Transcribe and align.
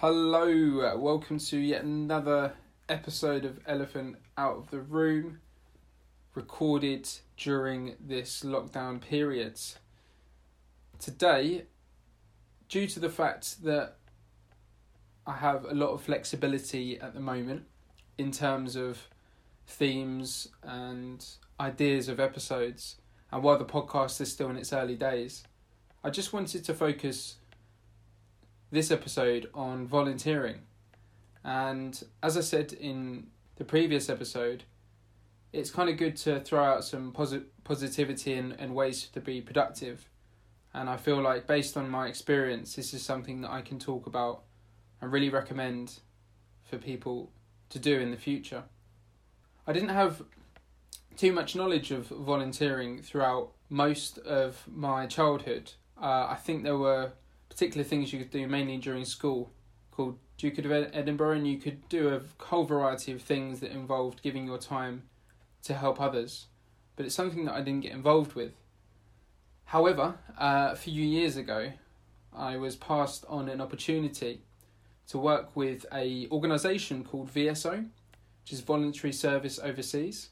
Hello, 0.00 0.96
welcome 0.96 1.40
to 1.40 1.58
yet 1.58 1.82
another 1.82 2.52
episode 2.88 3.44
of 3.44 3.58
Elephant 3.66 4.14
Out 4.36 4.56
of 4.56 4.70
the 4.70 4.78
Room, 4.78 5.40
recorded 6.36 7.08
during 7.36 7.96
this 7.98 8.44
lockdown 8.44 9.00
period. 9.00 9.58
Today, 11.00 11.64
due 12.68 12.86
to 12.86 13.00
the 13.00 13.08
fact 13.08 13.64
that 13.64 13.96
I 15.26 15.32
have 15.32 15.64
a 15.64 15.74
lot 15.74 15.88
of 15.88 16.02
flexibility 16.02 17.00
at 17.00 17.12
the 17.12 17.20
moment 17.20 17.64
in 18.18 18.30
terms 18.30 18.76
of 18.76 19.08
themes 19.66 20.46
and 20.62 21.26
ideas 21.58 22.08
of 22.08 22.20
episodes, 22.20 22.98
and 23.32 23.42
while 23.42 23.58
the 23.58 23.64
podcast 23.64 24.20
is 24.20 24.30
still 24.30 24.48
in 24.48 24.58
its 24.58 24.72
early 24.72 24.94
days, 24.94 25.42
I 26.04 26.10
just 26.10 26.32
wanted 26.32 26.62
to 26.66 26.72
focus 26.72 27.38
this 28.70 28.90
episode 28.90 29.48
on 29.54 29.86
volunteering. 29.86 30.60
And 31.44 32.02
as 32.22 32.36
I 32.36 32.42
said 32.42 32.72
in 32.72 33.28
the 33.56 33.64
previous 33.64 34.08
episode, 34.08 34.64
it's 35.52 35.70
kind 35.70 35.88
of 35.88 35.96
good 35.96 36.16
to 36.18 36.40
throw 36.40 36.62
out 36.62 36.84
some 36.84 37.12
posi- 37.12 37.44
positivity 37.64 38.34
and, 38.34 38.52
and 38.58 38.74
ways 38.74 39.08
to 39.08 39.20
be 39.20 39.40
productive. 39.40 40.08
And 40.74 40.90
I 40.90 40.98
feel 40.98 41.20
like, 41.20 41.46
based 41.46 41.76
on 41.76 41.88
my 41.88 42.06
experience, 42.06 42.76
this 42.76 42.92
is 42.92 43.02
something 43.02 43.40
that 43.40 43.50
I 43.50 43.62
can 43.62 43.78
talk 43.78 44.06
about 44.06 44.42
and 45.00 45.10
really 45.10 45.30
recommend 45.30 46.00
for 46.64 46.76
people 46.76 47.32
to 47.70 47.78
do 47.78 47.98
in 47.98 48.10
the 48.10 48.16
future. 48.16 48.64
I 49.66 49.72
didn't 49.72 49.88
have 49.90 50.22
too 51.16 51.32
much 51.32 51.56
knowledge 51.56 51.90
of 51.90 52.08
volunteering 52.08 53.02
throughout 53.02 53.52
most 53.70 54.18
of 54.18 54.64
my 54.68 55.06
childhood. 55.06 55.72
Uh, 56.00 56.26
I 56.28 56.36
think 56.36 56.62
there 56.62 56.76
were 56.76 57.12
particular 57.48 57.84
things 57.84 58.12
you 58.12 58.18
could 58.18 58.30
do 58.30 58.46
mainly 58.46 58.76
during 58.76 59.04
school 59.04 59.52
called 59.90 60.18
Duke 60.36 60.58
of 60.58 60.70
Edinburgh, 60.70 61.32
and 61.32 61.48
you 61.48 61.58
could 61.58 61.88
do 61.88 62.14
a 62.14 62.44
whole 62.44 62.64
variety 62.64 63.12
of 63.12 63.20
things 63.20 63.58
that 63.60 63.72
involved 63.72 64.22
giving 64.22 64.46
your 64.46 64.58
time 64.58 65.02
to 65.64 65.74
help 65.74 66.00
others. 66.00 66.46
But 66.94 67.06
it's 67.06 67.14
something 67.14 67.44
that 67.46 67.54
I 67.54 67.62
didn't 67.62 67.80
get 67.80 67.92
involved 67.92 68.34
with. 68.34 68.52
However, 69.64 70.14
uh, 70.38 70.70
a 70.72 70.76
few 70.76 71.04
years 71.04 71.36
ago, 71.36 71.72
I 72.32 72.56
was 72.56 72.76
passed 72.76 73.24
on 73.28 73.48
an 73.48 73.60
opportunity 73.60 74.42
to 75.08 75.18
work 75.18 75.56
with 75.56 75.84
a 75.92 76.28
organisation 76.30 77.02
called 77.02 77.34
VSO, 77.34 77.78
which 78.42 78.52
is 78.52 78.60
Voluntary 78.60 79.12
Service 79.12 79.58
Overseas. 79.58 80.30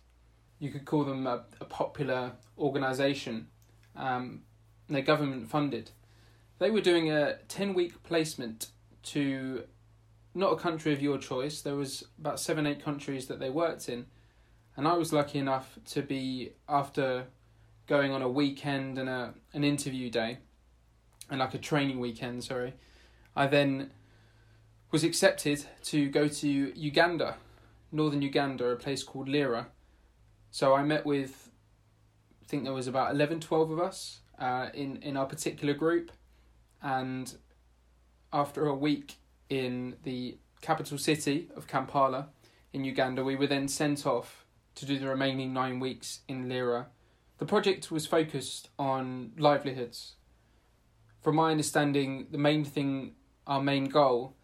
You 0.61 0.71
could 0.71 0.85
call 0.85 1.05
them 1.05 1.27
a, 1.27 1.45
a 1.61 1.65
popular 1.65 2.33
organisation. 2.57 3.49
Um, 3.97 4.43
they're 4.89 5.03
government 5.03 5.49
funded 5.49 5.91
they 6.59 6.71
were 6.71 6.81
doing 6.81 7.11
a 7.11 7.39
10 7.49 7.75
week 7.75 8.03
placement 8.03 8.69
to 9.05 9.65
not 10.35 10.53
a 10.53 10.57
country 10.57 10.93
of 10.93 11.03
your 11.03 11.19
choice. 11.19 11.62
There 11.62 11.75
was 11.75 12.05
about 12.19 12.41
seven, 12.41 12.67
eight 12.67 12.83
countries 12.83 13.27
that 13.27 13.39
they 13.39 13.51
worked 13.51 13.89
in. 13.89 14.07
And 14.77 14.87
I 14.87 14.95
was 14.95 15.12
lucky 15.12 15.39
enough 15.39 15.79
to 15.87 16.03
be, 16.03 16.53
after 16.69 17.27
going 17.87 18.12
on 18.12 18.21
a 18.21 18.29
weekend 18.29 18.99
and 18.99 19.09
a, 19.09 19.33
an 19.55 19.65
interview 19.65 20.11
day, 20.11 20.39
and 21.31 21.41
like 21.41 21.55
a 21.55 21.59
training 21.59 21.99
weekend, 21.99 22.45
sorry, 22.45 22.75
I 23.34 23.47
then 23.47 23.91
was 24.91 25.03
accepted 25.03 25.65
to 25.84 26.09
go 26.09 26.29
to 26.29 26.49
Uganda, 26.49 27.37
northern 27.91 28.23
Uganda, 28.23 28.67
a 28.67 28.77
place 28.77 29.03
called 29.03 29.29
Lira. 29.29 29.69
So 30.51 30.75
I 30.75 30.83
met 30.83 31.07
with, 31.07 31.51
I 32.43 32.47
think 32.47 32.65
there 32.65 32.73
was 32.73 32.87
about 32.87 33.15
11, 33.15 33.41
12 33.41 33.71
of 33.71 33.81
us 33.81 34.21
uh, 34.39 34.69
in, 34.75 34.99
in 34.99 35.17
our 35.17 35.27
particular 35.27 35.75
group 35.75 36.12
and 36.83 37.37
after 38.33 38.67
a 38.67 38.75
week 38.75 39.17
in 39.49 39.97
the 40.03 40.39
capital 40.61 40.99
city 40.99 41.49
of 41.57 41.67
Kampala 41.67 42.29
in 42.73 42.85
Uganda, 42.85 43.25
we 43.25 43.37
were 43.37 43.47
then 43.47 43.69
sent 43.69 44.07
off 44.07 44.45
to 44.75 44.85
do 44.85 44.99
the 44.99 45.09
remaining 45.09 45.53
nine 45.53 45.81
weeks 45.81 46.21
in 46.29 46.49
Lira. 46.49 46.89
The 47.39 47.47
project 47.47 47.91
was 47.91 48.06
focused 48.06 48.69
on 48.78 49.33
livelihoods. 49.39 50.15
From 51.23 51.37
my 51.37 51.50
understanding, 51.50 52.27
the 52.31 52.39
main 52.39 52.65
thing, 52.65 53.12
our 53.47 53.62
main 53.62 53.87
goal, 53.87 54.34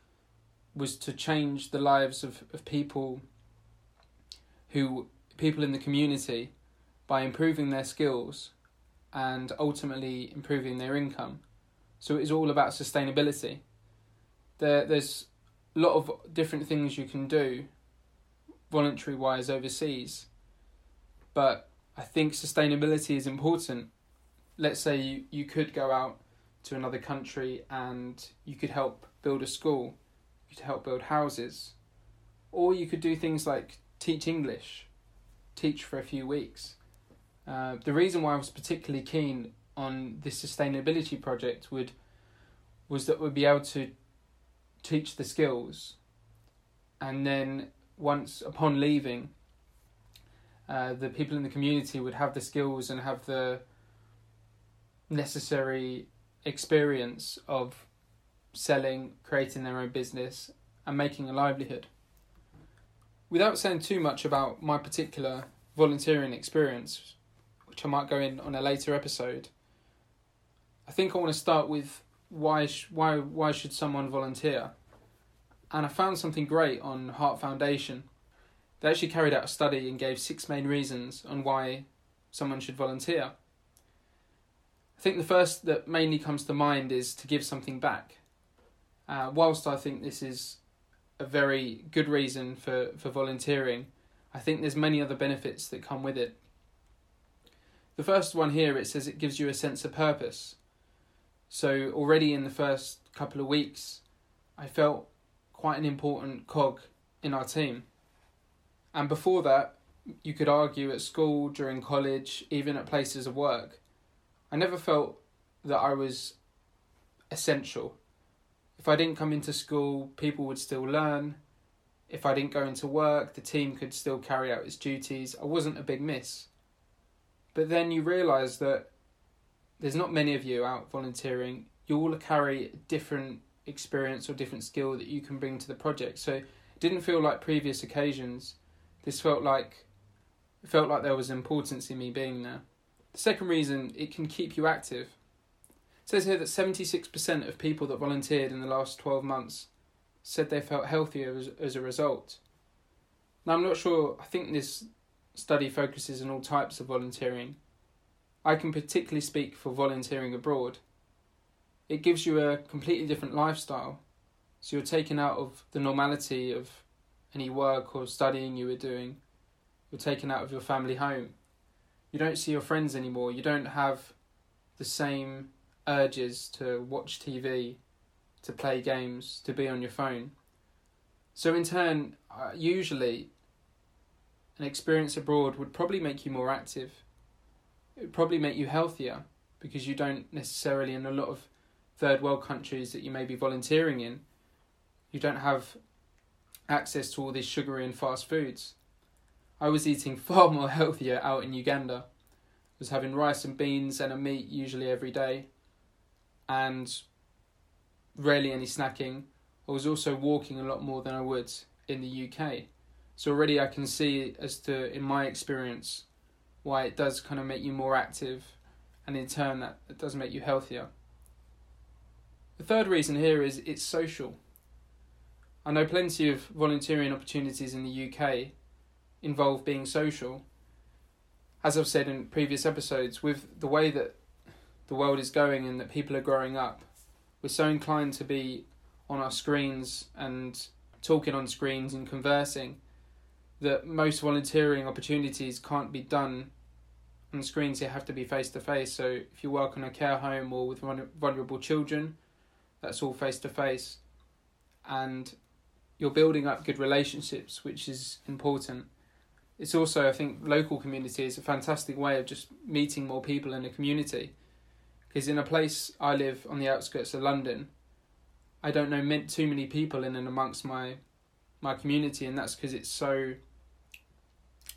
was 0.74 0.96
to 0.96 1.12
change 1.12 1.70
the 1.70 1.78
lives 1.78 2.24
of, 2.24 2.44
of 2.52 2.64
people 2.64 3.20
who 4.70 5.06
people 5.36 5.62
in 5.62 5.72
the 5.72 5.78
community 5.78 6.52
by 7.06 7.22
improving 7.22 7.70
their 7.70 7.84
skills 7.84 8.50
and 9.12 9.52
ultimately 9.58 10.32
improving 10.34 10.78
their 10.78 10.96
income. 10.96 11.40
So 12.02 12.16
it's 12.16 12.32
all 12.32 12.50
about 12.50 12.70
sustainability. 12.70 13.58
There, 14.58 14.84
there's 14.84 15.26
a 15.76 15.78
lot 15.78 15.94
of 15.94 16.10
different 16.34 16.66
things 16.66 16.98
you 16.98 17.04
can 17.04 17.28
do, 17.28 17.66
voluntary 18.72 19.16
wise 19.16 19.48
overseas, 19.48 20.26
but 21.32 21.68
I 21.96 22.02
think 22.02 22.32
sustainability 22.32 23.16
is 23.16 23.28
important. 23.28 23.90
Let's 24.58 24.80
say 24.80 24.96
you, 24.96 25.24
you 25.30 25.44
could 25.44 25.72
go 25.72 25.92
out 25.92 26.18
to 26.64 26.74
another 26.74 26.98
country 26.98 27.62
and 27.70 28.20
you 28.44 28.56
could 28.56 28.70
help 28.70 29.06
build 29.22 29.40
a 29.44 29.46
school, 29.46 29.94
you 30.50 30.56
could 30.56 30.64
help 30.64 30.82
build 30.82 31.02
houses, 31.02 31.74
or 32.50 32.74
you 32.74 32.88
could 32.88 33.00
do 33.00 33.14
things 33.14 33.46
like 33.46 33.78
teach 34.00 34.26
English, 34.26 34.88
teach 35.54 35.84
for 35.84 36.00
a 36.00 36.04
few 36.04 36.26
weeks. 36.26 36.74
Uh, 37.46 37.76
the 37.84 37.92
reason 37.92 38.22
why 38.22 38.34
I 38.34 38.38
was 38.38 38.50
particularly 38.50 39.04
keen 39.04 39.52
on 39.76 40.18
this 40.22 40.42
sustainability 40.42 41.20
project 41.20 41.70
would 41.70 41.92
was 42.88 43.06
that 43.06 43.20
we'd 43.20 43.34
be 43.34 43.44
able 43.44 43.60
to 43.60 43.90
teach 44.82 45.16
the 45.16 45.24
skills 45.24 45.94
and 47.00 47.26
then 47.26 47.68
once 47.96 48.42
upon 48.42 48.80
leaving 48.80 49.30
uh, 50.68 50.92
the 50.94 51.08
people 51.08 51.36
in 51.36 51.42
the 51.42 51.48
community 51.48 52.00
would 52.00 52.14
have 52.14 52.34
the 52.34 52.40
skills 52.40 52.90
and 52.90 53.00
have 53.00 53.24
the 53.26 53.60
necessary 55.10 56.06
experience 56.44 57.38
of 57.48 57.86
selling, 58.52 59.12
creating 59.22 59.64
their 59.64 59.78
own 59.78 59.88
business, 59.88 60.50
and 60.86 60.96
making 60.96 61.28
a 61.28 61.32
livelihood. 61.32 61.86
Without 63.30 63.58
saying 63.58 63.80
too 63.80 64.00
much 64.00 64.24
about 64.24 64.62
my 64.62 64.78
particular 64.78 65.44
volunteering 65.76 66.32
experience, 66.32 67.14
which 67.66 67.84
I 67.84 67.88
might 67.88 68.10
go 68.10 68.18
in 68.18 68.40
on 68.40 68.54
a 68.54 68.60
later 68.60 68.94
episode, 68.94 69.48
I 70.88 70.92
think 70.92 71.14
I 71.14 71.18
want 71.18 71.32
to 71.32 71.38
start 71.38 71.68
with 71.68 72.02
why 72.28 72.66
why 72.90 73.18
why 73.18 73.52
should 73.52 73.72
someone 73.72 74.10
volunteer? 74.10 74.70
And 75.70 75.86
I 75.86 75.88
found 75.88 76.18
something 76.18 76.44
great 76.44 76.80
on 76.80 77.08
Heart 77.08 77.40
Foundation. 77.40 78.04
They 78.80 78.90
actually 78.90 79.08
carried 79.08 79.32
out 79.32 79.44
a 79.44 79.48
study 79.48 79.88
and 79.88 79.98
gave 79.98 80.18
six 80.18 80.48
main 80.48 80.66
reasons 80.66 81.24
on 81.26 81.44
why 81.44 81.84
someone 82.30 82.60
should 82.60 82.76
volunteer. 82.76 83.32
I 84.98 85.00
think 85.00 85.16
the 85.16 85.24
first 85.24 85.66
that 85.66 85.88
mainly 85.88 86.18
comes 86.18 86.44
to 86.44 86.54
mind 86.54 86.92
is 86.92 87.14
to 87.16 87.26
give 87.26 87.44
something 87.44 87.80
back. 87.80 88.18
Uh, 89.08 89.30
whilst 89.32 89.66
I 89.66 89.76
think 89.76 90.02
this 90.02 90.22
is 90.22 90.58
a 91.18 91.24
very 91.24 91.84
good 91.90 92.08
reason 92.08 92.56
for, 92.56 92.90
for 92.96 93.10
volunteering, 93.10 93.86
I 94.34 94.38
think 94.38 94.60
there's 94.60 94.76
many 94.76 95.00
other 95.00 95.14
benefits 95.14 95.68
that 95.68 95.82
come 95.82 96.02
with 96.02 96.16
it. 96.16 96.36
The 97.96 98.04
first 98.04 98.34
one 98.34 98.50
here 98.50 98.76
it 98.78 98.86
says 98.86 99.06
it 99.06 99.18
gives 99.18 99.38
you 99.38 99.48
a 99.48 99.54
sense 99.54 99.84
of 99.84 99.92
purpose. 99.92 100.56
So 101.54 101.92
already 101.94 102.32
in 102.32 102.44
the 102.44 102.50
first 102.50 103.12
couple 103.14 103.38
of 103.38 103.46
weeks, 103.46 104.00
I 104.56 104.68
felt 104.68 105.10
quite 105.52 105.76
an 105.76 105.84
important 105.84 106.46
cog 106.46 106.80
in 107.22 107.34
our 107.34 107.44
team. 107.44 107.82
And 108.94 109.06
before 109.06 109.42
that, 109.42 109.74
you 110.24 110.32
could 110.32 110.48
argue 110.48 110.90
at 110.90 111.02
school, 111.02 111.50
during 111.50 111.82
college, 111.82 112.46
even 112.48 112.78
at 112.78 112.86
places 112.86 113.26
of 113.26 113.36
work, 113.36 113.80
I 114.50 114.56
never 114.56 114.78
felt 114.78 115.20
that 115.62 115.76
I 115.76 115.92
was 115.92 116.36
essential. 117.30 117.98
If 118.78 118.88
I 118.88 118.96
didn't 118.96 119.18
come 119.18 119.34
into 119.34 119.52
school, 119.52 120.10
people 120.16 120.46
would 120.46 120.58
still 120.58 120.84
learn. 120.84 121.34
If 122.08 122.24
I 122.24 122.32
didn't 122.32 122.52
go 122.52 122.66
into 122.66 122.86
work, 122.86 123.34
the 123.34 123.42
team 123.42 123.76
could 123.76 123.92
still 123.92 124.18
carry 124.18 124.50
out 124.50 124.64
its 124.64 124.76
duties. 124.76 125.36
I 125.40 125.44
wasn't 125.44 125.78
a 125.78 125.82
big 125.82 126.00
miss. 126.00 126.46
But 127.52 127.68
then 127.68 127.90
you 127.90 128.00
realise 128.00 128.56
that 128.56 128.91
there's 129.82 129.94
not 129.94 130.12
many 130.12 130.34
of 130.34 130.44
you 130.44 130.64
out 130.64 130.90
volunteering. 130.90 131.66
You 131.86 131.98
all 131.98 132.14
carry 132.14 132.72
different 132.88 133.40
experience 133.66 134.30
or 134.30 134.32
different 134.32 134.64
skill 134.64 134.96
that 134.96 135.08
you 135.08 135.20
can 135.20 135.38
bring 135.38 135.58
to 135.58 135.68
the 135.68 135.74
project. 135.74 136.18
So 136.18 136.34
it 136.34 136.46
didn't 136.80 137.02
feel 137.02 137.20
like 137.20 137.42
previous 137.42 137.82
occasions. 137.82 138.54
This 139.02 139.20
felt 139.20 139.42
like 139.42 139.84
it 140.62 140.70
felt 140.70 140.88
like 140.88 141.02
there 141.02 141.16
was 141.16 141.28
importance 141.28 141.90
in 141.90 141.98
me 141.98 142.10
being 142.10 142.44
there. 142.44 142.62
The 143.12 143.18
second 143.18 143.48
reason 143.48 143.92
it 143.94 144.14
can 144.14 144.26
keep 144.26 144.56
you 144.56 144.66
active. 144.66 145.08
It 145.68 146.08
says 146.08 146.24
here 146.24 146.38
that 146.38 146.48
seventy 146.48 146.84
six 146.84 147.08
percent 147.08 147.48
of 147.48 147.58
people 147.58 147.86
that 147.88 147.98
volunteered 147.98 148.52
in 148.52 148.60
the 148.60 148.66
last 148.66 148.98
twelve 148.98 149.24
months 149.24 149.66
said 150.22 150.48
they 150.48 150.60
felt 150.60 150.86
healthier 150.86 151.36
as, 151.36 151.50
as 151.60 151.74
a 151.74 151.80
result. 151.80 152.38
Now 153.44 153.54
I'm 153.54 153.64
not 153.64 153.76
sure 153.76 154.16
I 154.20 154.24
think 154.26 154.52
this 154.52 154.84
study 155.34 155.68
focuses 155.68 156.22
on 156.22 156.30
all 156.30 156.40
types 156.40 156.78
of 156.78 156.86
volunteering, 156.86 157.56
I 158.44 158.56
can 158.56 158.72
particularly 158.72 159.20
speak 159.20 159.56
for 159.56 159.72
volunteering 159.72 160.34
abroad. 160.34 160.78
It 161.88 162.02
gives 162.02 162.26
you 162.26 162.40
a 162.40 162.56
completely 162.56 163.06
different 163.06 163.34
lifestyle. 163.34 164.00
So 164.60 164.76
you're 164.76 164.84
taken 164.84 165.18
out 165.18 165.38
of 165.38 165.64
the 165.72 165.80
normality 165.80 166.52
of 166.52 166.70
any 167.34 167.50
work 167.50 167.94
or 167.94 168.06
studying 168.06 168.56
you 168.56 168.66
were 168.66 168.76
doing. 168.76 169.16
You're 169.90 169.98
taken 169.98 170.30
out 170.30 170.42
of 170.42 170.52
your 170.52 170.60
family 170.60 170.96
home. 170.96 171.30
You 172.10 172.18
don't 172.18 172.38
see 172.38 172.52
your 172.52 172.60
friends 172.60 172.96
anymore. 172.96 173.32
You 173.32 173.42
don't 173.42 173.66
have 173.66 174.12
the 174.78 174.84
same 174.84 175.50
urges 175.86 176.48
to 176.48 176.82
watch 176.82 177.20
TV, 177.20 177.76
to 178.42 178.52
play 178.52 178.80
games, 178.80 179.40
to 179.44 179.52
be 179.52 179.68
on 179.68 179.82
your 179.82 179.90
phone. 179.90 180.32
So, 181.34 181.54
in 181.54 181.64
turn, 181.64 182.16
uh, 182.30 182.50
usually 182.54 183.30
an 184.58 184.64
experience 184.66 185.16
abroad 185.16 185.56
would 185.56 185.72
probably 185.72 186.00
make 186.00 186.26
you 186.26 186.32
more 186.32 186.50
active. 186.50 187.01
It 188.02 188.12
probably 188.12 188.38
make 188.38 188.56
you 188.56 188.66
healthier 188.66 189.24
because 189.60 189.86
you 189.86 189.94
don't 189.94 190.30
necessarily, 190.32 190.92
in 190.92 191.06
a 191.06 191.12
lot 191.12 191.28
of 191.28 191.46
third 191.98 192.20
world 192.20 192.42
countries 192.42 192.92
that 192.92 193.02
you 193.02 193.12
may 193.12 193.24
be 193.24 193.36
volunteering 193.36 194.00
in, 194.00 194.20
you 195.12 195.20
don't 195.20 195.36
have 195.36 195.76
access 196.68 197.12
to 197.12 197.22
all 197.22 197.30
these 197.30 197.44
sugary 197.44 197.84
and 197.84 197.94
fast 197.94 198.28
foods. 198.28 198.74
I 199.60 199.68
was 199.68 199.86
eating 199.86 200.16
far 200.28 200.50
more 200.50 200.68
healthier 200.68 201.20
out 201.22 201.44
in 201.44 201.54
Uganda. 201.54 202.06
I 202.06 202.78
was 202.80 202.88
having 202.88 203.14
rice 203.14 203.44
and 203.44 203.56
beans 203.56 204.00
and 204.00 204.12
a 204.12 204.16
meat 204.16 204.48
usually 204.48 204.90
every 204.90 205.12
day, 205.12 205.46
and 206.48 206.92
rarely 208.16 208.50
any 208.50 208.66
snacking. 208.66 209.22
I 209.68 209.72
was 209.72 209.86
also 209.86 210.16
walking 210.16 210.58
a 210.58 210.64
lot 210.64 210.82
more 210.82 211.02
than 211.02 211.14
I 211.14 211.20
would 211.20 211.52
in 211.86 212.00
the 212.00 212.28
UK. 212.28 212.64
So 213.14 213.30
already 213.30 213.60
I 213.60 213.68
can 213.68 213.86
see 213.86 214.34
as 214.40 214.58
to 214.60 214.92
in 214.92 215.02
my 215.02 215.26
experience 215.26 216.06
why 216.62 216.84
it 216.84 216.96
does 216.96 217.20
kind 217.20 217.40
of 217.40 217.46
make 217.46 217.62
you 217.62 217.72
more 217.72 217.96
active 217.96 218.44
and 219.06 219.16
in 219.16 219.26
turn 219.26 219.60
that 219.60 219.78
it 219.88 219.98
does 219.98 220.14
make 220.14 220.32
you 220.32 220.40
healthier. 220.40 220.86
The 222.58 222.64
third 222.64 222.86
reason 222.86 223.16
here 223.16 223.42
is 223.42 223.62
it's 223.66 223.82
social. 223.82 224.36
I 225.66 225.72
know 225.72 225.84
plenty 225.84 226.28
of 226.28 226.42
volunteering 226.46 227.12
opportunities 227.12 227.74
in 227.74 227.84
the 227.84 228.12
UK 228.12 228.52
involve 229.22 229.64
being 229.64 229.86
social. 229.86 230.44
As 231.64 231.78
I've 231.78 231.86
said 231.86 232.08
in 232.08 232.26
previous 232.26 232.66
episodes, 232.66 233.22
with 233.22 233.60
the 233.60 233.68
way 233.68 233.90
that 233.90 234.16
the 234.88 234.94
world 234.94 235.18
is 235.18 235.30
going 235.30 235.66
and 235.66 235.80
that 235.80 235.90
people 235.90 236.16
are 236.16 236.20
growing 236.20 236.56
up, 236.56 236.82
we're 237.40 237.48
so 237.48 237.68
inclined 237.68 238.12
to 238.14 238.24
be 238.24 238.64
on 239.08 239.20
our 239.20 239.30
screens 239.30 240.06
and 240.16 240.66
talking 241.02 241.34
on 241.34 241.46
screens 241.46 241.94
and 241.94 242.08
conversing 242.08 242.76
that 243.62 243.86
most 243.86 244.20
volunteering 244.20 244.86
opportunities 244.86 245.58
can't 245.58 245.92
be 245.92 246.02
done 246.02 246.50
on 247.32 247.42
screens. 247.42 247.80
They 247.80 247.86
have 247.86 248.04
to 248.06 248.12
be 248.12 248.24
face 248.24 248.50
to 248.50 248.60
face. 248.60 248.92
So 248.92 249.06
if 249.06 249.42
you 249.42 249.50
work 249.50 249.76
on 249.76 249.84
a 249.84 249.90
care 249.90 250.18
home 250.18 250.52
or 250.52 250.66
with 250.66 250.80
vulnerable 250.80 251.58
children, 251.58 252.16
that's 252.80 253.02
all 253.02 253.14
face 253.14 253.38
to 253.38 253.48
face. 253.48 253.98
And 254.86 255.32
you're 255.96 256.10
building 256.10 256.46
up 256.46 256.64
good 256.64 256.78
relationships, 256.78 257.64
which 257.64 257.88
is 257.88 258.18
important. 258.26 258.86
It's 259.60 259.76
also, 259.76 260.08
I 260.08 260.12
think, 260.12 260.40
local 260.42 260.78
community 260.78 261.24
is 261.24 261.38
a 261.38 261.42
fantastic 261.42 261.96
way 261.96 262.18
of 262.18 262.26
just 262.26 262.48
meeting 262.66 263.06
more 263.06 263.22
people 263.22 263.54
in 263.54 263.64
a 263.64 263.70
community. 263.70 264.32
Because 265.08 265.28
in 265.28 265.38
a 265.38 265.44
place 265.44 265.92
I 266.00 266.16
live 266.16 266.46
on 266.50 266.58
the 266.58 266.68
outskirts 266.68 267.14
of 267.14 267.22
London, 267.22 267.68
I 268.64 268.72
don't 268.72 268.90
know 268.90 269.22
too 269.28 269.46
many 269.46 269.66
people 269.66 270.02
in 270.02 270.16
and 270.16 270.26
amongst 270.26 270.64
my 270.64 270.96
my 271.60 271.74
community, 271.74 272.26
and 272.26 272.36
that's 272.36 272.56
because 272.56 272.74
it's 272.74 272.88
so 272.88 273.34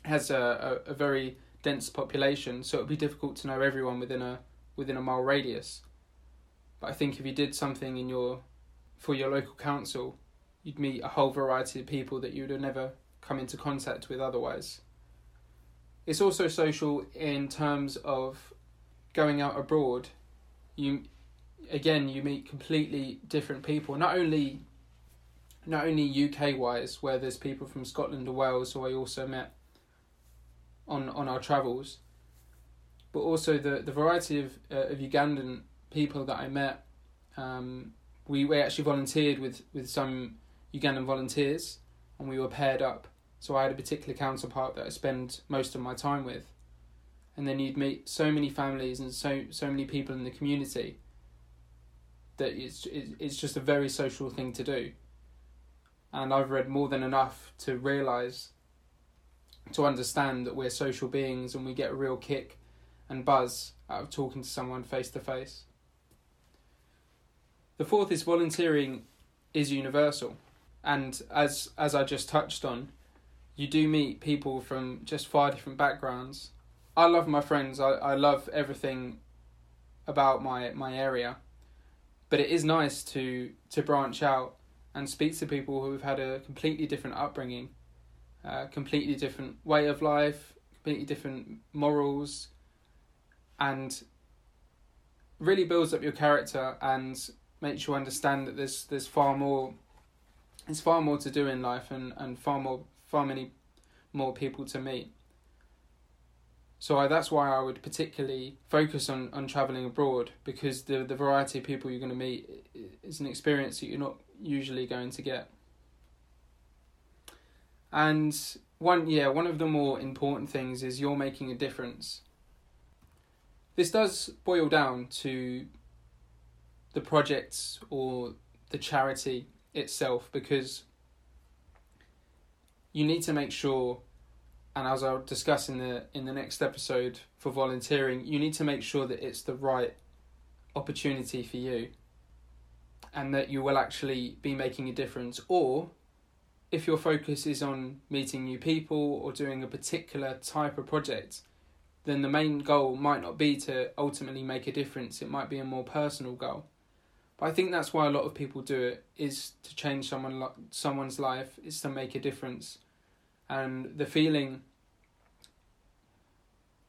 has 0.06 0.30
a, 0.30 0.80
a, 0.86 0.90
a 0.90 0.94
very 0.94 1.38
dense 1.62 1.90
population, 1.90 2.62
so 2.62 2.78
it'd 2.78 2.88
be 2.88 2.96
difficult 2.96 3.36
to 3.36 3.46
know 3.46 3.60
everyone 3.60 4.00
within 4.00 4.22
a 4.22 4.40
within 4.76 4.96
a 4.96 5.02
mile 5.02 5.22
radius. 5.22 5.82
But 6.80 6.90
I 6.90 6.92
think 6.92 7.18
if 7.18 7.26
you 7.26 7.32
did 7.32 7.54
something 7.54 7.96
in 7.96 8.08
your 8.08 8.40
for 8.98 9.14
your 9.14 9.30
local 9.30 9.54
council 9.54 10.18
you'd 10.66 10.80
meet 10.80 11.00
a 11.04 11.08
whole 11.08 11.30
variety 11.30 11.78
of 11.78 11.86
people 11.86 12.20
that 12.20 12.32
you 12.32 12.42
would 12.42 12.50
have 12.50 12.60
never 12.60 12.90
come 13.20 13.38
into 13.38 13.56
contact 13.56 14.08
with 14.08 14.20
otherwise. 14.20 14.80
It's 16.06 16.20
also 16.20 16.48
social 16.48 17.06
in 17.14 17.46
terms 17.46 17.94
of 17.98 18.52
going 19.12 19.40
out 19.40 19.56
abroad. 19.56 20.08
You 20.74 21.04
again 21.70 22.08
you 22.08 22.22
meet 22.22 22.48
completely 22.48 23.20
different 23.28 23.62
people. 23.62 23.94
Not 23.94 24.18
only 24.18 24.62
not 25.64 25.86
only 25.86 26.28
UK 26.28 26.58
wise, 26.58 27.00
where 27.00 27.18
there's 27.18 27.36
people 27.36 27.68
from 27.68 27.84
Scotland 27.84 28.26
or 28.26 28.32
Wales 28.32 28.72
who 28.72 28.86
I 28.86 28.92
also 28.92 29.26
met 29.26 29.54
on 30.88 31.08
on 31.10 31.28
our 31.28 31.40
travels, 31.40 31.98
but 33.12 33.20
also 33.20 33.58
the 33.58 33.82
the 33.84 33.92
variety 33.92 34.40
of 34.40 34.58
uh, 34.70 34.88
of 34.92 34.98
Ugandan 34.98 35.62
people 35.90 36.24
that 36.24 36.38
I 36.38 36.48
met. 36.48 36.84
Um, 37.36 37.92
we 38.28 38.44
we 38.44 38.60
actually 38.60 38.84
volunteered 38.84 39.38
with 39.38 39.62
with 39.72 39.88
some 39.88 40.36
Ugandan 40.74 41.04
volunteers, 41.04 41.78
and 42.18 42.28
we 42.28 42.38
were 42.38 42.48
paired 42.48 42.82
up. 42.82 43.08
So 43.38 43.56
I 43.56 43.62
had 43.64 43.72
a 43.72 43.74
particular 43.74 44.14
counterpart 44.14 44.74
that 44.76 44.86
I 44.86 44.88
spend 44.88 45.40
most 45.48 45.74
of 45.74 45.80
my 45.80 45.94
time 45.94 46.24
with, 46.24 46.46
and 47.36 47.46
then 47.46 47.58
you'd 47.58 47.76
meet 47.76 48.08
so 48.08 48.32
many 48.32 48.48
families 48.48 49.00
and 49.00 49.12
so 49.12 49.44
so 49.50 49.66
many 49.68 49.84
people 49.84 50.14
in 50.14 50.24
the 50.24 50.30
community. 50.30 50.98
That 52.38 52.52
it's 52.52 52.86
it's 52.92 53.36
just 53.36 53.56
a 53.56 53.60
very 53.60 53.88
social 53.88 54.30
thing 54.30 54.52
to 54.54 54.64
do. 54.64 54.92
And 56.12 56.32
I've 56.32 56.50
read 56.50 56.68
more 56.68 56.88
than 56.88 57.02
enough 57.02 57.52
to 57.58 57.76
realize, 57.76 58.50
to 59.72 59.86
understand 59.86 60.46
that 60.46 60.56
we're 60.56 60.70
social 60.70 61.08
beings 61.08 61.54
and 61.54 61.66
we 61.66 61.74
get 61.74 61.90
a 61.90 61.94
real 61.94 62.16
kick 62.16 62.58
and 63.08 63.24
buzz 63.24 63.72
out 63.88 64.02
of 64.02 64.10
talking 64.10 64.42
to 64.42 64.48
someone 64.48 64.82
face 64.82 65.10
to 65.10 65.20
face. 65.20 65.64
The 67.78 67.84
fourth 67.84 68.10
is 68.10 68.22
volunteering 68.22 69.04
is 69.52 69.72
universal 69.72 70.36
and 70.86 71.20
as 71.30 71.70
as 71.76 71.94
I 71.94 72.04
just 72.04 72.28
touched 72.28 72.64
on, 72.64 72.90
you 73.56 73.66
do 73.66 73.88
meet 73.88 74.20
people 74.20 74.60
from 74.60 75.00
just 75.04 75.26
far 75.26 75.50
different 75.50 75.76
backgrounds. 75.76 76.50
I 76.96 77.06
love 77.06 77.26
my 77.26 77.40
friends. 77.40 77.80
I, 77.80 77.90
I 77.90 78.14
love 78.14 78.48
everything 78.52 79.18
about 80.06 80.42
my 80.42 80.70
my 80.70 80.96
area, 80.96 81.36
but 82.30 82.38
it 82.38 82.50
is 82.50 82.64
nice 82.64 83.02
to 83.04 83.50
to 83.70 83.82
branch 83.82 84.22
out 84.22 84.54
and 84.94 85.10
speak 85.10 85.36
to 85.38 85.46
people 85.46 85.82
who 85.82 85.92
have 85.92 86.02
had 86.02 86.20
a 86.20 86.38
completely 86.40 86.86
different 86.86 87.16
upbringing, 87.16 87.70
a 88.46 88.68
completely 88.68 89.14
different 89.14 89.56
way 89.64 89.86
of 89.88 90.02
life, 90.02 90.54
completely 90.72 91.04
different 91.04 91.58
morals, 91.72 92.48
and 93.58 94.02
really 95.38 95.64
builds 95.64 95.92
up 95.92 96.02
your 96.02 96.12
character 96.12 96.76
and 96.80 97.30
makes 97.60 97.86
you 97.86 97.94
understand 97.94 98.46
that 98.46 98.56
there's 98.56 98.84
there's 98.84 99.06
far 99.06 99.36
more 99.36 99.74
there's 100.66 100.80
far 100.80 101.00
more 101.00 101.18
to 101.18 101.30
do 101.30 101.46
in 101.46 101.62
life 101.62 101.90
and, 101.90 102.12
and 102.16 102.38
far 102.38 102.60
more 102.60 102.84
far 103.04 103.26
many 103.26 103.52
more 104.12 104.32
people 104.32 104.64
to 104.64 104.80
meet. 104.80 105.12
So 106.78 106.98
I, 106.98 107.08
that's 107.08 107.30
why 107.30 107.54
I 107.54 107.60
would 107.60 107.82
particularly 107.82 108.58
focus 108.68 109.08
on, 109.08 109.30
on 109.32 109.46
traveling 109.46 109.84
abroad 109.84 110.30
because 110.44 110.82
the 110.82 111.04
the 111.04 111.16
variety 111.16 111.58
of 111.58 111.64
people 111.64 111.90
you're 111.90 112.00
going 112.00 112.10
to 112.10 112.16
meet 112.16 112.66
is 113.02 113.20
an 113.20 113.26
experience 113.26 113.80
that 113.80 113.86
you're 113.86 113.98
not 113.98 114.16
usually 114.40 114.86
going 114.86 115.10
to 115.10 115.22
get. 115.22 115.50
And 117.96 118.38
one 118.78 119.08
yeah, 119.08 119.28
one 119.28 119.46
of 119.46 119.58
the 119.58 119.66
more 119.66 119.98
important 119.98 120.50
things 120.50 120.82
is 120.82 121.00
you're 121.00 121.16
making 121.16 121.50
a 121.50 121.54
difference. 121.54 122.20
This 123.74 123.90
does 123.90 124.28
boil 124.44 124.68
down 124.68 125.06
to 125.22 125.66
the 126.92 127.00
projects 127.00 127.80
or 127.88 128.34
the 128.70 128.76
charity 128.76 129.46
itself 129.72 130.28
because 130.30 130.82
you 132.92 133.06
need 133.06 133.22
to 133.22 133.32
make 133.32 133.50
sure 133.50 134.02
and 134.74 134.86
as 134.86 135.02
I'll 135.02 135.22
discuss 135.22 135.70
in 135.70 135.78
the 135.78 136.04
in 136.12 136.26
the 136.26 136.34
next 136.34 136.60
episode 136.60 137.18
for 137.38 137.50
volunteering, 137.50 138.26
you 138.26 138.38
need 138.38 138.52
to 138.54 138.64
make 138.64 138.82
sure 138.82 139.06
that 139.06 139.26
it's 139.26 139.40
the 139.40 139.54
right 139.54 139.94
opportunity 140.74 141.42
for 141.42 141.56
you 141.56 141.88
and 143.14 143.34
that 143.34 143.48
you 143.48 143.62
will 143.62 143.78
actually 143.78 144.36
be 144.42 144.54
making 144.54 144.90
a 144.90 144.92
difference 144.92 145.40
or 145.48 145.88
if 146.76 146.86
your 146.86 146.98
focus 146.98 147.46
is 147.46 147.62
on 147.62 148.00
meeting 148.10 148.44
new 148.44 148.58
people 148.58 149.20
or 149.22 149.32
doing 149.32 149.62
a 149.62 149.66
particular 149.66 150.38
type 150.42 150.78
of 150.78 150.86
project 150.86 151.42
then 152.04 152.22
the 152.22 152.28
main 152.28 152.60
goal 152.60 152.94
might 152.94 153.20
not 153.20 153.36
be 153.36 153.56
to 153.56 153.90
ultimately 153.98 154.42
make 154.42 154.66
a 154.66 154.72
difference 154.72 155.20
it 155.20 155.30
might 155.30 155.50
be 155.50 155.58
a 155.58 155.64
more 155.64 155.84
personal 155.84 156.34
goal 156.34 156.64
but 157.38 157.46
I 157.46 157.52
think 157.52 157.70
that's 157.70 157.92
why 157.92 158.06
a 158.06 158.10
lot 158.10 158.24
of 158.24 158.34
people 158.34 158.62
do 158.62 158.80
it 158.80 159.04
is 159.16 159.52
to 159.62 159.74
change 159.74 160.08
someone 160.08 160.42
someone's 160.70 161.18
life, 161.18 161.58
is 161.62 161.80
to 161.82 161.88
make 161.88 162.14
a 162.14 162.20
difference, 162.20 162.78
and 163.48 163.98
the 163.98 164.06
feeling, 164.06 164.62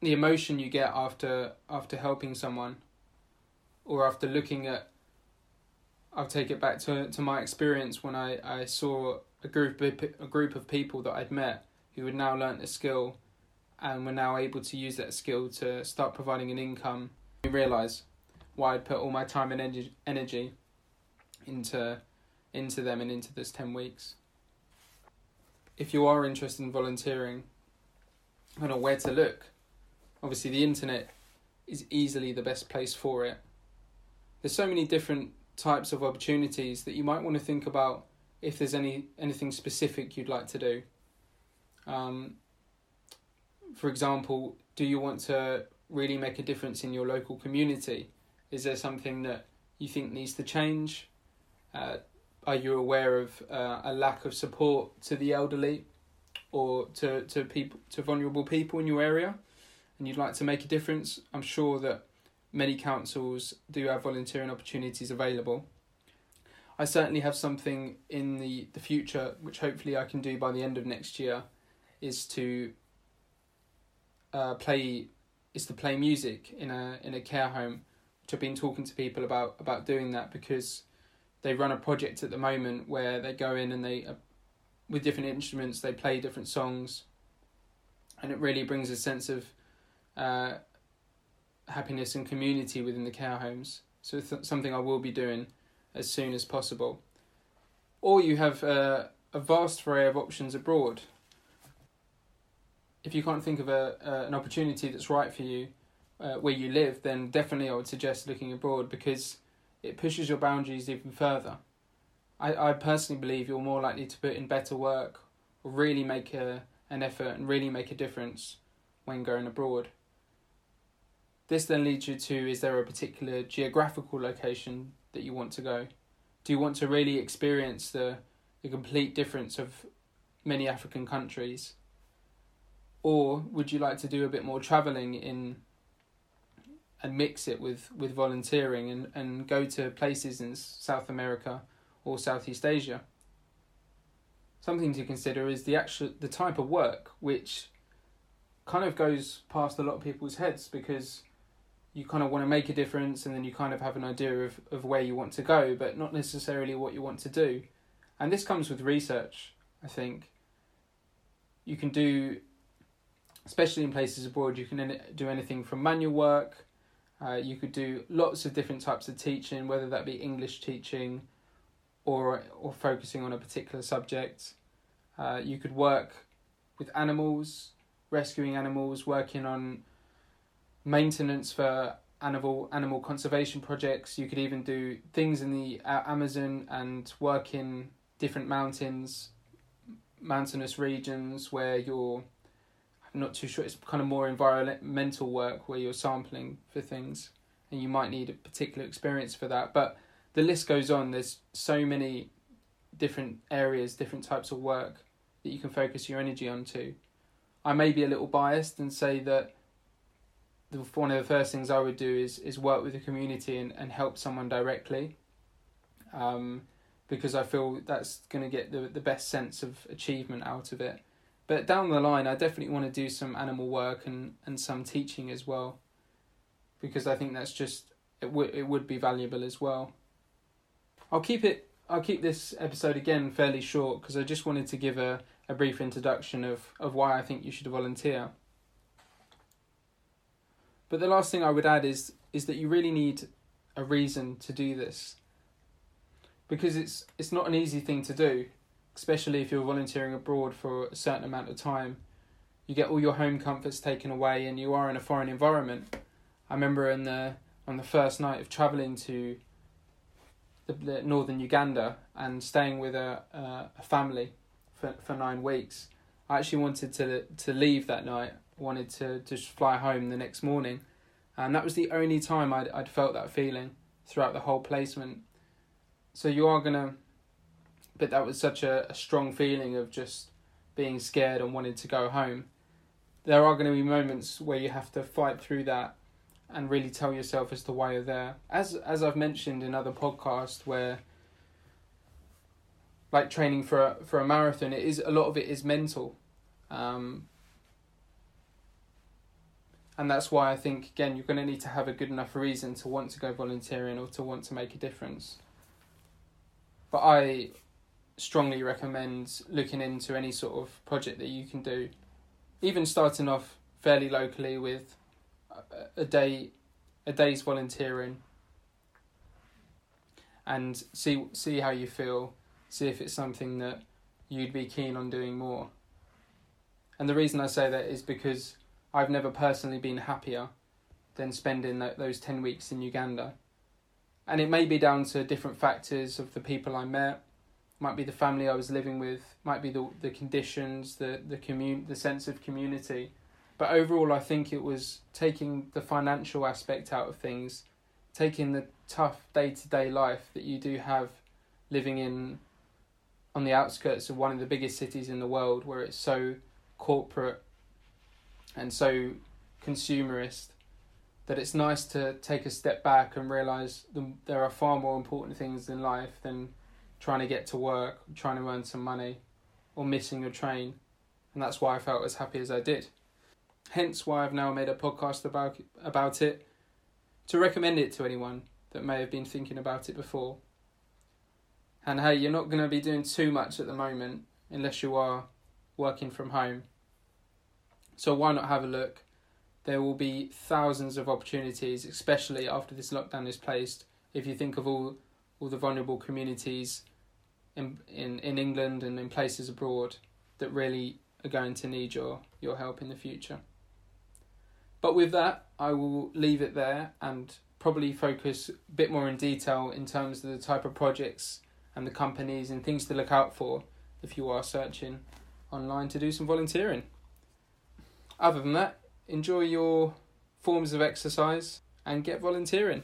the 0.01 0.13
emotion 0.13 0.57
you 0.59 0.69
get 0.69 0.91
after 0.93 1.53
after 1.69 1.97
helping 1.97 2.33
someone, 2.33 2.77
or 3.83 4.07
after 4.07 4.27
looking 4.27 4.67
at. 4.67 4.89
I'll 6.13 6.27
take 6.27 6.49
it 6.49 6.61
back 6.61 6.79
to 6.79 7.09
to 7.09 7.21
my 7.21 7.41
experience 7.41 8.01
when 8.01 8.15
I, 8.15 8.39
I 8.43 8.65
saw 8.65 9.19
a 9.47 9.49
group 9.49 9.81
of, 9.81 10.03
a 10.19 10.27
group 10.27 10.55
of 10.55 10.67
people 10.67 11.01
that 11.03 11.13
I'd 11.13 11.31
met 11.31 11.65
who 11.95 12.05
had 12.05 12.15
now 12.15 12.35
learnt 12.35 12.61
a 12.61 12.67
skill, 12.67 13.17
and 13.79 14.05
were 14.05 14.11
now 14.11 14.37
able 14.37 14.61
to 14.61 14.77
use 14.77 14.97
that 14.97 15.13
skill 15.13 15.49
to 15.49 15.83
start 15.85 16.13
providing 16.13 16.51
an 16.51 16.59
income. 16.59 17.09
You 17.43 17.51
realise 17.51 18.03
why 18.55 18.73
I'd 18.73 18.85
put 18.85 18.97
all 18.97 19.11
my 19.11 19.23
time 19.23 19.51
and 19.51 19.89
energy 20.05 20.53
into 21.45 22.01
into 22.53 22.81
them 22.81 23.01
and 23.01 23.11
into 23.11 23.33
this 23.33 23.51
10 23.51 23.73
weeks. 23.73 24.15
If 25.77 25.93
you 25.93 26.07
are 26.07 26.25
interested 26.25 26.63
in 26.63 26.71
volunteering, 26.71 27.43
I 28.55 28.61
don't 28.61 28.69
know 28.69 28.77
where 28.77 28.97
to 28.97 29.11
look. 29.11 29.45
Obviously, 30.23 30.49
the 30.51 30.63
internet 30.63 31.11
is 31.67 31.85
easily 31.91 32.33
the 32.33 32.41
best 32.41 32.67
place 32.67 32.95
for 32.95 33.25
it. 33.25 33.37
There's 34.41 34.55
so 34.55 34.65
many 34.65 34.87
different 34.87 35.31
types 35.55 35.93
of 35.93 36.03
opportunities 36.03 36.83
that 36.85 36.95
you 36.95 37.03
might 37.03 37.21
want 37.21 37.37
to 37.37 37.43
think 37.43 37.67
about 37.67 38.05
if 38.41 38.59
there's 38.59 38.73
any 38.73 39.07
anything 39.17 39.51
specific 39.51 40.17
you'd 40.17 40.29
like 40.29 40.47
to 40.47 40.59
do. 40.59 40.83
Um, 41.85 42.35
for 43.75 43.89
example, 43.89 44.57
do 44.75 44.85
you 44.85 44.99
want 44.99 45.19
to 45.21 45.65
really 45.89 46.17
make 46.17 46.39
a 46.39 46.43
difference 46.43 46.83
in 46.83 46.93
your 46.93 47.07
local 47.07 47.37
community? 47.37 48.09
Is 48.51 48.63
there 48.63 48.75
something 48.75 49.23
that 49.23 49.47
you 49.77 49.87
think 49.87 50.11
needs 50.11 50.33
to 50.33 50.43
change? 50.43 51.09
Uh, 51.73 51.97
are 52.45 52.55
you 52.55 52.77
aware 52.77 53.19
of 53.19 53.41
uh, 53.51 53.81
a 53.83 53.93
lack 53.93 54.25
of 54.25 54.33
support 54.33 55.01
to 55.01 55.15
the 55.15 55.33
elderly 55.33 55.85
or 56.51 56.87
to, 56.95 57.23
to 57.23 57.43
people 57.43 57.79
to 57.91 58.01
vulnerable 58.01 58.43
people 58.43 58.79
in 58.79 58.87
your 58.87 59.01
area 59.01 59.35
and 59.99 60.07
you'd 60.07 60.17
like 60.17 60.33
to 60.35 60.43
make 60.43 60.63
a 60.63 60.67
difference? 60.67 61.19
I'm 61.33 61.41
sure 61.41 61.79
that 61.79 62.05
many 62.53 62.75
councils 62.75 63.53
do 63.69 63.87
have 63.87 64.03
volunteering 64.03 64.49
opportunities 64.49 65.11
available. 65.11 65.65
I 66.79 66.85
certainly 66.85 67.21
have 67.21 67.35
something 67.35 67.97
in 68.09 68.37
the, 68.37 68.67
the 68.73 68.79
future 68.79 69.35
which 69.41 69.59
hopefully 69.59 69.97
I 69.97 70.05
can 70.05 70.21
do 70.21 70.37
by 70.37 70.51
the 70.51 70.61
end 70.61 70.77
of 70.77 70.85
next 70.85 71.19
year 71.19 71.43
is 72.01 72.27
to 72.27 72.73
uh, 74.33 74.55
play 74.55 75.07
is 75.53 75.65
to 75.65 75.73
play 75.73 75.95
music 75.95 76.53
in 76.57 76.69
a 76.69 76.99
in 77.03 77.15
a 77.15 77.21
care 77.21 77.47
home 77.47 77.81
which 78.21 78.33
I've 78.33 78.39
been 78.39 78.55
talking 78.55 78.83
to 78.83 78.93
people 78.93 79.23
about 79.23 79.55
about 79.59 79.85
doing 79.85 80.11
that 80.11 80.31
because 80.31 80.83
they 81.41 81.55
run 81.55 81.71
a 81.71 81.77
project 81.77 82.21
at 82.21 82.29
the 82.29 82.37
moment 82.37 82.87
where 82.87 83.21
they 83.21 83.33
go 83.33 83.55
in 83.55 83.71
and 83.71 83.83
they 83.83 84.05
uh, 84.05 84.13
with 84.89 85.03
different 85.03 85.29
instruments 85.29 85.81
they 85.81 85.93
play 85.93 86.19
different 86.19 86.47
songs 86.47 87.05
and 88.21 88.31
it 88.31 88.37
really 88.39 88.63
brings 88.63 88.89
a 88.89 88.95
sense 88.95 89.29
of 89.29 89.45
uh, 90.15 90.55
happiness 91.67 92.15
and 92.15 92.27
community 92.27 92.81
within 92.81 93.03
the 93.03 93.11
care 93.11 93.37
homes. 93.37 93.81
So 94.01 94.17
it's 94.17 94.47
something 94.47 94.73
I 94.73 94.79
will 94.79 94.99
be 94.99 95.11
doing 95.11 95.47
as 95.97 96.09
soon 96.09 96.33
as 96.33 96.45
possible 96.45 97.01
or 98.01 98.21
you 98.21 98.37
have 98.37 98.63
uh, 98.63 99.05
a 99.33 99.39
vast 99.39 99.85
array 99.87 100.07
of 100.07 100.15
options 100.15 100.55
abroad 100.55 101.01
if 103.03 103.15
you 103.15 103.23
can't 103.23 103.43
think 103.43 103.59
of 103.59 103.69
a 103.69 103.97
an 104.27 104.33
opportunity 104.33 104.89
that's 104.89 105.09
right 105.09 105.33
for 105.33 105.43
you 105.43 105.67
uh, 106.19 106.35
where 106.35 106.53
you 106.53 106.71
live, 106.71 107.01
then 107.03 107.29
definitely 107.29 107.69
I 107.69 107.73
would 107.73 107.87
suggest 107.87 108.27
looking 108.27 108.53
abroad 108.53 108.89
because 108.89 109.37
it 109.83 109.97
pushes 109.97 110.29
your 110.29 110.37
boundaries 110.37 110.89
even 110.89 111.11
further. 111.11 111.57
I, 112.39 112.69
I 112.69 112.73
personally 112.73 113.19
believe 113.19 113.47
you're 113.47 113.59
more 113.59 113.81
likely 113.81 114.05
to 114.05 114.17
put 114.17 114.33
in 114.33 114.47
better 114.47 114.75
work 114.75 115.21
or 115.63 115.71
really 115.71 116.03
make 116.03 116.33
a, 116.33 116.63
an 116.89 117.03
effort 117.03 117.35
and 117.35 117.47
really 117.47 117.69
make 117.69 117.91
a 117.91 117.95
difference 117.95 118.57
when 119.05 119.23
going 119.23 119.47
abroad. 119.47 119.89
This 121.47 121.65
then 121.65 121.83
leads 121.83 122.07
you 122.07 122.15
to 122.15 122.51
is 122.51 122.61
there 122.61 122.79
a 122.79 122.85
particular 122.85 123.43
geographical 123.43 124.19
location 124.19 124.91
that 125.17 125.23
you 125.23 125.33
want 125.33 125.51
to 125.53 125.61
go? 125.61 125.87
Do 126.43 126.53
you 126.53 126.59
want 126.59 126.75
to 126.77 126.87
really 126.87 127.17
experience 127.17 127.89
the, 127.89 128.19
the 128.61 128.69
complete 128.69 129.15
difference 129.15 129.57
of 129.57 129.85
many 130.45 130.67
African 130.67 131.07
countries? 131.07 131.73
Or 133.01 133.43
would 133.51 133.71
you 133.71 133.79
like 133.79 133.97
to 133.99 134.07
do 134.07 134.25
a 134.25 134.29
bit 134.29 134.45
more 134.45 134.59
travelling 134.59 135.15
in 135.15 135.57
and 137.01 137.17
mix 137.17 137.47
it 137.47 137.59
with, 137.59 137.91
with 137.95 138.13
volunteering 138.13 138.91
and, 138.91 139.11
and 139.15 139.47
go 139.47 139.65
to 139.65 139.89
places 139.91 140.39
in 140.39 140.55
South 140.55 141.09
America 141.09 141.63
or 142.03 142.19
Southeast 142.19 142.63
Asia? 142.63 143.01
Something 144.61 144.93
to 144.93 145.03
consider 145.03 145.47
is 145.47 145.63
the 145.63 145.75
actual 145.75 146.11
the 146.19 146.27
type 146.27 146.59
of 146.59 146.69
work 146.69 147.11
which 147.19 147.71
kind 148.65 148.83
of 148.85 148.95
goes 148.95 149.41
past 149.49 149.79
a 149.79 149.83
lot 149.83 149.95
of 149.95 150.01
people's 150.01 150.35
heads 150.35 150.67
because 150.67 151.23
you 151.97 152.05
kind 152.05 152.23
of 152.23 152.29
want 152.29 152.43
to 152.43 152.47
make 152.47 152.69
a 152.69 152.73
difference 152.73 153.25
and 153.25 153.33
then 153.33 153.43
you 153.43 153.51
kind 153.51 153.73
of 153.73 153.81
have 153.81 153.95
an 153.95 154.03
idea 154.03 154.45
of, 154.45 154.61
of 154.71 154.85
where 154.85 155.01
you 155.01 155.15
want 155.15 155.33
to 155.33 155.41
go, 155.41 155.75
but 155.75 155.97
not 155.97 156.13
necessarily 156.13 156.75
what 156.75 156.93
you 156.93 157.01
want 157.01 157.17
to 157.17 157.27
do. 157.27 157.63
And 158.19 158.31
this 158.31 158.43
comes 158.43 158.69
with 158.69 158.81
research, 158.81 159.55
I 159.83 159.87
think. 159.87 160.29
You 161.65 161.75
can 161.75 161.89
do 161.89 162.37
especially 163.47 163.83
in 163.83 163.91
places 163.91 164.25
abroad, 164.25 164.57
you 164.57 164.65
can 164.65 165.01
do 165.15 165.27
anything 165.27 165.63
from 165.63 165.81
manual 165.81 166.13
work. 166.13 166.67
Uh, 167.19 167.35
you 167.35 167.55
could 167.55 167.71
do 167.71 168.03
lots 168.09 168.45
of 168.45 168.53
different 168.53 168.81
types 168.81 169.07
of 169.07 169.17
teaching, 169.17 169.67
whether 169.67 169.89
that 169.89 170.05
be 170.05 170.11
English 170.11 170.59
teaching, 170.61 171.21
or 172.05 172.43
or 172.59 172.73
focusing 172.73 173.23
on 173.23 173.33
a 173.33 173.37
particular 173.37 173.81
subject. 173.81 174.53
Uh, 175.17 175.41
you 175.43 175.57
could 175.57 175.73
work 175.73 176.27
with 176.77 176.91
animals, 176.93 177.71
rescuing 178.11 178.55
animals, 178.55 179.07
working 179.07 179.47
on 179.47 179.81
maintenance 180.87 181.51
for 181.51 181.95
animal 182.21 182.69
animal 182.71 182.99
conservation 183.01 183.59
projects. 183.61 184.17
You 184.17 184.27
could 184.27 184.39
even 184.39 184.63
do 184.63 184.97
things 185.13 185.41
in 185.41 185.51
the 185.51 185.81
uh, 185.85 186.03
Amazon 186.07 186.65
and 186.69 187.13
work 187.19 187.53
in 187.53 187.89
different 188.17 188.47
mountains, 188.47 189.29
mountainous 190.21 190.79
regions 190.79 191.51
where 191.51 191.77
you're 191.77 192.23
I'm 193.13 193.19
not 193.19 193.33
too 193.33 193.47
sure. 193.47 193.65
It's 193.65 193.77
kind 193.85 194.01
of 194.01 194.07
more 194.07 194.27
environmental 194.27 195.31
work 195.31 195.67
where 195.67 195.77
you're 195.77 195.93
sampling 195.93 196.57
for 196.69 196.81
things, 196.81 197.31
and 197.69 197.81
you 197.81 197.89
might 197.89 198.09
need 198.09 198.29
a 198.29 198.33
particular 198.33 198.87
experience 198.87 199.35
for 199.35 199.47
that. 199.49 199.73
But 199.73 199.97
the 200.33 200.41
list 200.41 200.67
goes 200.67 200.89
on. 200.89 201.11
There's 201.11 201.39
so 201.53 201.85
many 201.85 202.31
different 202.95 203.39
areas, 203.51 203.95
different 203.95 204.23
types 204.23 204.51
of 204.51 204.59
work 204.59 205.03
that 205.43 205.49
you 205.49 205.59
can 205.59 205.69
focus 205.69 206.07
your 206.07 206.19
energy 206.19 206.47
onto. 206.47 206.95
I 207.65 207.73
may 207.73 207.91
be 207.91 208.05
a 208.05 208.07
little 208.07 208.27
biased 208.27 208.79
and 208.79 208.91
say 208.93 209.19
that 209.21 209.56
the, 210.71 210.79
one 210.95 211.11
of 211.11 211.17
the 211.17 211.23
first 211.23 211.51
things 211.51 211.69
I 211.69 211.79
would 211.79 211.97
do 211.97 212.17
is 212.17 212.39
is 212.39 212.59
work 212.59 212.83
with 212.83 212.93
the 212.93 212.99
community 212.99 213.57
and, 213.57 213.73
and 213.77 213.91
help 213.91 214.17
someone 214.17 214.49
directly. 214.49 215.17
Um, 216.13 216.63
because 217.07 217.35
I 217.35 217.43
feel 217.43 217.79
that's 217.85 218.21
going 218.29 218.43
to 218.43 218.49
get 218.49 218.71
the, 218.71 218.81
the 218.81 218.99
best 218.99 219.29
sense 219.29 219.63
of 219.63 219.87
achievement 219.89 220.45
out 220.45 220.71
of 220.71 220.81
it. 220.81 220.99
But 221.47 221.65
down 221.65 221.89
the 221.89 222.01
line, 222.01 222.27
I 222.27 222.35
definitely 222.35 222.73
want 222.73 222.85
to 222.85 222.91
do 222.91 223.09
some 223.09 223.35
animal 223.35 223.69
work 223.69 224.05
and, 224.05 224.33
and 224.45 224.59
some 224.59 224.83
teaching 224.83 225.31
as 225.31 225.47
well, 225.47 225.79
because 226.81 227.07
I 227.07 227.15
think 227.15 227.33
that's 227.33 227.53
just 227.53 227.93
it 228.21 228.31
would 228.31 228.53
it 228.53 228.67
would 228.67 228.87
be 228.87 228.97
valuable 228.97 229.43
as 229.43 229.61
well. 229.61 229.93
I'll 231.11 231.21
keep 231.21 231.45
it. 231.45 231.69
I'll 231.89 232.01
keep 232.01 232.21
this 232.21 232.53
episode 232.59 232.97
again 232.97 233.31
fairly 233.31 233.61
short 233.61 234.01
because 234.01 234.17
I 234.17 234.23
just 234.23 234.45
wanted 234.45 234.67
to 234.67 234.77
give 234.77 234.97
a, 234.97 235.21
a 235.47 235.53
brief 235.53 235.79
introduction 235.79 236.43
of, 236.43 236.73
of 236.81 236.93
why 236.93 237.17
I 237.17 237.21
think 237.21 237.45
you 237.45 237.51
should 237.53 237.67
volunteer. 237.67 238.29
But 240.89 240.99
the 240.99 241.07
last 241.07 241.31
thing 241.31 241.43
I 241.43 241.51
would 241.51 241.65
add 241.65 241.85
is 241.85 242.13
is 242.33 242.45
that 242.45 242.55
you 242.55 242.67
really 242.67 242.91
need 242.91 243.27
a 243.75 243.83
reason 243.83 244.37
to 244.37 244.53
do 244.53 244.75
this. 244.75 245.15
Because 246.47 246.75
it's 246.75 247.05
it's 247.17 247.31
not 247.31 247.47
an 247.47 247.55
easy 247.55 247.79
thing 247.79 248.01
to 248.03 248.13
do 248.13 248.45
especially 248.97 249.43
if 249.43 249.51
you're 249.51 249.63
volunteering 249.63 250.15
abroad 250.15 250.55
for 250.55 250.87
a 250.87 250.95
certain 250.95 251.23
amount 251.23 251.47
of 251.47 251.55
time. 251.55 251.97
You 252.65 252.73
get 252.73 252.89
all 252.89 252.99
your 252.99 253.13
home 253.13 253.39
comforts 253.39 253.79
taken 253.79 254.09
away, 254.09 254.47
and 254.47 254.59
you 254.59 254.73
are 254.73 254.89
in 254.89 254.97
a 254.97 254.99
foreign 254.99 255.29
environment. 255.29 255.95
I 256.49 256.55
remember 256.55 256.89
in 256.89 257.03
the 257.03 257.35
on 257.67 257.77
the 257.77 257.83
first 257.83 258.19
night 258.19 258.41
of 258.41 258.49
traveling 258.49 258.95
to 258.95 259.37
the, 260.65 260.73
the 260.73 261.01
northern 261.03 261.39
Uganda 261.39 261.97
and 262.15 262.43
staying 262.43 262.79
with 262.79 262.95
a 262.95 263.21
uh, 263.33 263.67
a 263.77 263.83
family 263.83 264.33
for 264.73 264.95
for 265.03 265.15
nine 265.15 265.43
weeks. 265.43 265.89
I 266.27 266.39
actually 266.39 266.63
wanted 266.63 266.91
to 266.93 267.23
to 267.23 267.53
leave 267.53 267.85
that 267.87 268.03
night. 268.03 268.33
Wanted 268.57 268.89
to 268.91 269.19
just 269.19 269.49
fly 269.49 269.77
home 269.77 270.09
the 270.09 270.17
next 270.17 270.41
morning, 270.41 270.81
and 271.37 271.53
that 271.55 271.63
was 271.63 271.75
the 271.75 271.91
only 271.91 272.19
time 272.19 272.51
I'd 272.53 272.69
I'd 272.69 272.89
felt 272.89 273.13
that 273.13 273.31
feeling 273.31 273.71
throughout 274.05 274.33
the 274.33 274.39
whole 274.41 274.59
placement. 274.59 275.19
So 276.13 276.27
you 276.27 276.47
are 276.47 276.59
gonna 276.59 276.95
but 277.97 278.11
that 278.11 278.25
was 278.25 278.39
such 278.39 278.63
a, 278.63 278.89
a 278.89 278.93
strong 278.93 279.33
feeling 279.33 279.75
of 279.75 279.89
just 279.89 280.29
being 280.75 280.99
scared 280.99 281.41
and 281.41 281.53
wanting 281.53 281.73
to 281.73 281.87
go 281.87 282.09
home. 282.09 282.45
There 283.25 283.43
are 283.43 283.55
going 283.55 283.65
to 283.65 283.73
be 283.73 283.83
moments 283.83 284.39
where 284.39 284.57
you 284.57 284.69
have 284.69 284.91
to 284.93 285.03
fight 285.03 285.41
through 285.41 285.63
that 285.65 285.95
and 286.49 286.69
really 286.69 286.89
tell 286.89 287.11
yourself 287.11 287.51
as 287.51 287.63
to 287.63 287.73
why 287.73 287.93
you're 287.93 288.03
there. 288.03 288.35
As 288.49 288.75
as 288.75 289.03
I've 289.03 289.17
mentioned 289.17 289.63
in 289.63 289.75
other 289.75 289.91
podcasts, 289.91 290.65
where 290.65 290.99
like 293.11 293.29
training 293.29 293.63
for 293.63 293.81
a, 293.81 293.95
for 294.05 294.19
a 294.19 294.25
marathon, 294.25 294.71
it 294.71 294.83
is 294.83 295.01
a 295.05 295.11
lot 295.11 295.25
of 295.25 295.35
it 295.35 295.47
is 295.47 295.65
mental, 295.65 296.17
um, 296.69 297.27
and 299.97 300.09
that's 300.09 300.31
why 300.31 300.51
I 300.51 300.55
think 300.55 300.87
again 300.87 301.15
you're 301.15 301.25
going 301.25 301.37
to 301.37 301.45
need 301.45 301.61
to 301.61 301.69
have 301.69 301.87
a 301.87 301.93
good 301.93 302.09
enough 302.09 302.35
reason 302.35 302.73
to 302.75 302.87
want 302.87 303.11
to 303.11 303.19
go 303.19 303.33
volunteering 303.33 303.97
or 303.97 304.07
to 304.07 304.23
want 304.23 304.43
to 304.45 304.53
make 304.53 304.75
a 304.75 304.77
difference. 304.77 305.37
But 306.91 306.99
I 306.99 307.49
strongly 308.17 308.63
recommend 308.63 309.41
looking 309.49 309.81
into 309.81 310.15
any 310.15 310.31
sort 310.31 310.55
of 310.55 310.85
project 310.85 311.19
that 311.19 311.27
you 311.27 311.45
can 311.45 311.61
do, 311.61 311.89
even 312.61 312.85
starting 312.85 313.29
off 313.29 313.55
fairly 313.81 314.09
locally 314.09 314.57
with 314.57 314.95
a, 315.95 316.05
day, 316.05 316.49
a 317.05 317.13
day's 317.13 317.41
volunteering, 317.41 318.17
and 320.45 320.83
see 320.93 321.25
see 321.33 321.59
how 321.59 321.69
you 321.69 321.87
feel. 321.87 322.33
see 322.69 322.87
if 322.87 323.01
it's 323.01 323.13
something 323.13 323.59
that 323.59 323.81
you'd 324.29 324.53
be 324.53 324.65
keen 324.65 324.97
on 324.97 325.09
doing 325.09 325.37
more. 325.37 325.69
And 326.99 327.07
the 327.07 327.15
reason 327.15 327.39
I 327.39 327.47
say 327.47 327.69
that 327.69 327.85
is 327.85 328.01
because 328.01 328.56
I've 328.93 329.09
never 329.09 329.31
personally 329.31 329.79
been 329.79 329.97
happier 329.97 330.49
than 331.15 331.31
spending 331.31 331.79
those 331.97 332.19
10 332.19 332.41
weeks 332.41 332.71
in 332.71 332.81
Uganda. 332.81 333.33
And 334.27 334.41
it 334.41 334.49
may 334.49 334.65
be 334.65 334.77
down 334.77 335.05
to 335.05 335.23
different 335.23 335.57
factors 335.57 336.19
of 336.19 336.33
the 336.33 336.39
people 336.39 336.75
I 336.75 336.85
met, 336.85 337.23
might 337.79 337.95
be 337.95 338.03
the 338.03 338.11
family 338.11 338.49
I 338.49 338.55
was 338.55 338.71
living 338.71 338.99
with, 338.99 339.21
might 339.43 339.61
be 339.61 339.69
the 339.69 339.87
the 340.01 340.09
conditions, 340.09 340.95
the 340.95 341.21
the 341.27 341.37
commun 341.37 341.85
the 341.87 341.95
sense 341.95 342.27
of 342.27 342.43
community. 342.43 343.11
But 343.57 343.71
overall 343.71 344.11
I 344.11 344.19
think 344.19 344.51
it 344.51 344.61
was 344.61 344.99
taking 345.13 345.71
the 345.73 345.81
financial 345.81 346.45
aspect 346.45 346.91
out 346.91 347.07
of 347.07 347.17
things, 347.17 347.63
taking 348.13 348.51
the 348.51 348.65
tough 348.87 349.21
day 349.33 349.51
to 349.51 349.67
day 349.67 349.89
life 349.89 350.29
that 350.33 350.43
you 350.43 350.59
do 350.59 350.77
have 350.77 351.09
living 351.69 351.97
in 351.97 352.39
on 353.35 353.43
the 353.43 353.53
outskirts 353.53 354.09
of 354.09 354.17
one 354.17 354.31
of 354.31 354.39
the 354.39 354.45
biggest 354.45 354.77
cities 354.77 355.09
in 355.09 355.19
the 355.19 355.27
world 355.27 355.63
where 355.63 355.81
it's 355.81 355.97
so 355.97 356.35
corporate 356.77 357.43
and 358.57 358.73
so 358.73 359.11
consumerist 359.63 360.47
that 361.27 361.37
it's 361.37 361.53
nice 361.53 361.85
to 361.85 362.13
take 362.15 362.45
a 362.45 362.49
step 362.49 362.83
back 362.83 363.15
and 363.15 363.29
realize 363.29 363.85
the, 363.93 364.13
there 364.25 364.43
are 364.43 364.49
far 364.49 364.79
more 364.79 364.97
important 364.97 365.37
things 365.37 365.69
in 365.69 365.81
life 365.81 366.21
than 366.23 366.49
trying 366.99 367.19
to 367.19 367.27
get 367.27 367.45
to 367.47 367.57
work, 367.57 367.99
trying 368.15 368.37
to 368.37 368.47
earn 368.49 368.63
some 368.63 368.83
money, 368.83 369.19
or 369.75 369.85
missing 369.85 370.25
a 370.25 370.31
train. 370.31 370.73
And 371.33 371.43
that's 371.43 371.61
why 371.61 371.75
I 371.75 371.79
felt 371.79 372.03
as 372.03 372.15
happy 372.15 372.39
as 372.39 372.49
I 372.49 372.59
did. 372.59 372.87
Hence 373.69 374.07
why 374.07 374.25
I've 374.25 374.33
now 374.33 374.51
made 374.51 374.69
a 374.69 374.73
podcast 374.75 375.25
about 375.25 375.57
about 375.83 376.21
it 376.21 376.47
to 377.27 377.37
recommend 377.37 377.77
it 377.77 377.91
to 377.91 378.05
anyone 378.05 378.43
that 378.71 378.83
may 378.83 379.01
have 379.01 379.11
been 379.11 379.25
thinking 379.25 379.57
about 379.57 379.89
it 379.89 379.95
before. 379.95 380.37
And 381.85 381.99
hey, 381.99 382.15
you're 382.15 382.31
not 382.31 382.49
going 382.49 382.63
to 382.63 382.69
be 382.69 382.81
doing 382.81 383.03
too 383.03 383.31
much 383.31 383.59
at 383.59 383.67
the 383.67 383.73
moment 383.73 384.23
unless 384.49 384.81
you 384.81 384.95
are 384.95 385.25
working 385.75 386.09
from 386.09 386.29
home. 386.29 386.63
So 387.97 388.13
why 388.13 388.31
not 388.31 388.47
have 388.47 388.63
a 388.63 388.67
look? 388.67 389.03
There 389.65 389.81
will 389.81 389.95
be 389.95 390.29
thousands 390.31 390.97
of 390.97 391.09
opportunities, 391.09 391.83
especially 391.83 392.47
after 392.47 392.73
this 392.73 392.93
lockdown 392.93 393.27
is 393.27 393.37
placed. 393.37 393.85
If 394.13 394.25
you 394.25 394.35
think 394.35 394.57
of 394.57 394.65
all 394.67 394.95
all 395.39 395.49
the 395.49 395.57
vulnerable 395.57 395.97
communities 395.97 396.83
in 397.55 397.79
in 397.87 398.19
in 398.19 398.37
England 398.37 398.83
and 398.83 398.99
in 398.99 399.09
places 399.09 399.49
abroad 399.49 399.97
that 400.37 400.53
really 400.53 400.99
are 401.25 401.29
going 401.29 401.55
to 401.55 401.67
need 401.67 401.95
your 401.95 402.21
your 402.39 402.57
help 402.57 402.81
in 402.81 402.89
the 402.89 402.95
future. 402.95 403.39
But 404.79 404.95
with 404.95 405.11
that, 405.11 405.47
I 405.59 405.73
will 405.73 406.11
leave 406.13 406.41
it 406.43 406.53
there 406.53 406.93
and 407.01 407.35
probably 407.57 407.93
focus 407.93 408.49
a 408.49 408.71
bit 408.71 408.91
more 408.91 409.09
in 409.09 409.17
detail 409.17 409.71
in 409.71 409.87
terms 409.87 410.23
of 410.23 410.29
the 410.29 410.37
type 410.37 410.65
of 410.65 410.75
projects 410.75 411.41
and 411.75 411.85
the 411.87 411.91
companies 411.91 412.51
and 412.51 412.63
things 412.63 412.85
to 412.85 412.93
look 412.93 413.11
out 413.11 413.35
for 413.35 413.63
if 414.03 414.17
you 414.17 414.29
are 414.29 414.43
searching 414.43 414.99
online 415.51 415.87
to 415.89 415.97
do 415.97 416.11
some 416.11 416.27
volunteering. 416.27 416.83
Other 418.19 418.39
than 418.39 418.53
that, 418.53 418.79
enjoy 419.07 419.41
your 419.41 419.93
forms 420.41 420.73
of 420.73 420.81
exercise 420.81 421.61
and 421.85 422.03
get 422.03 422.21
volunteering. 422.21 422.83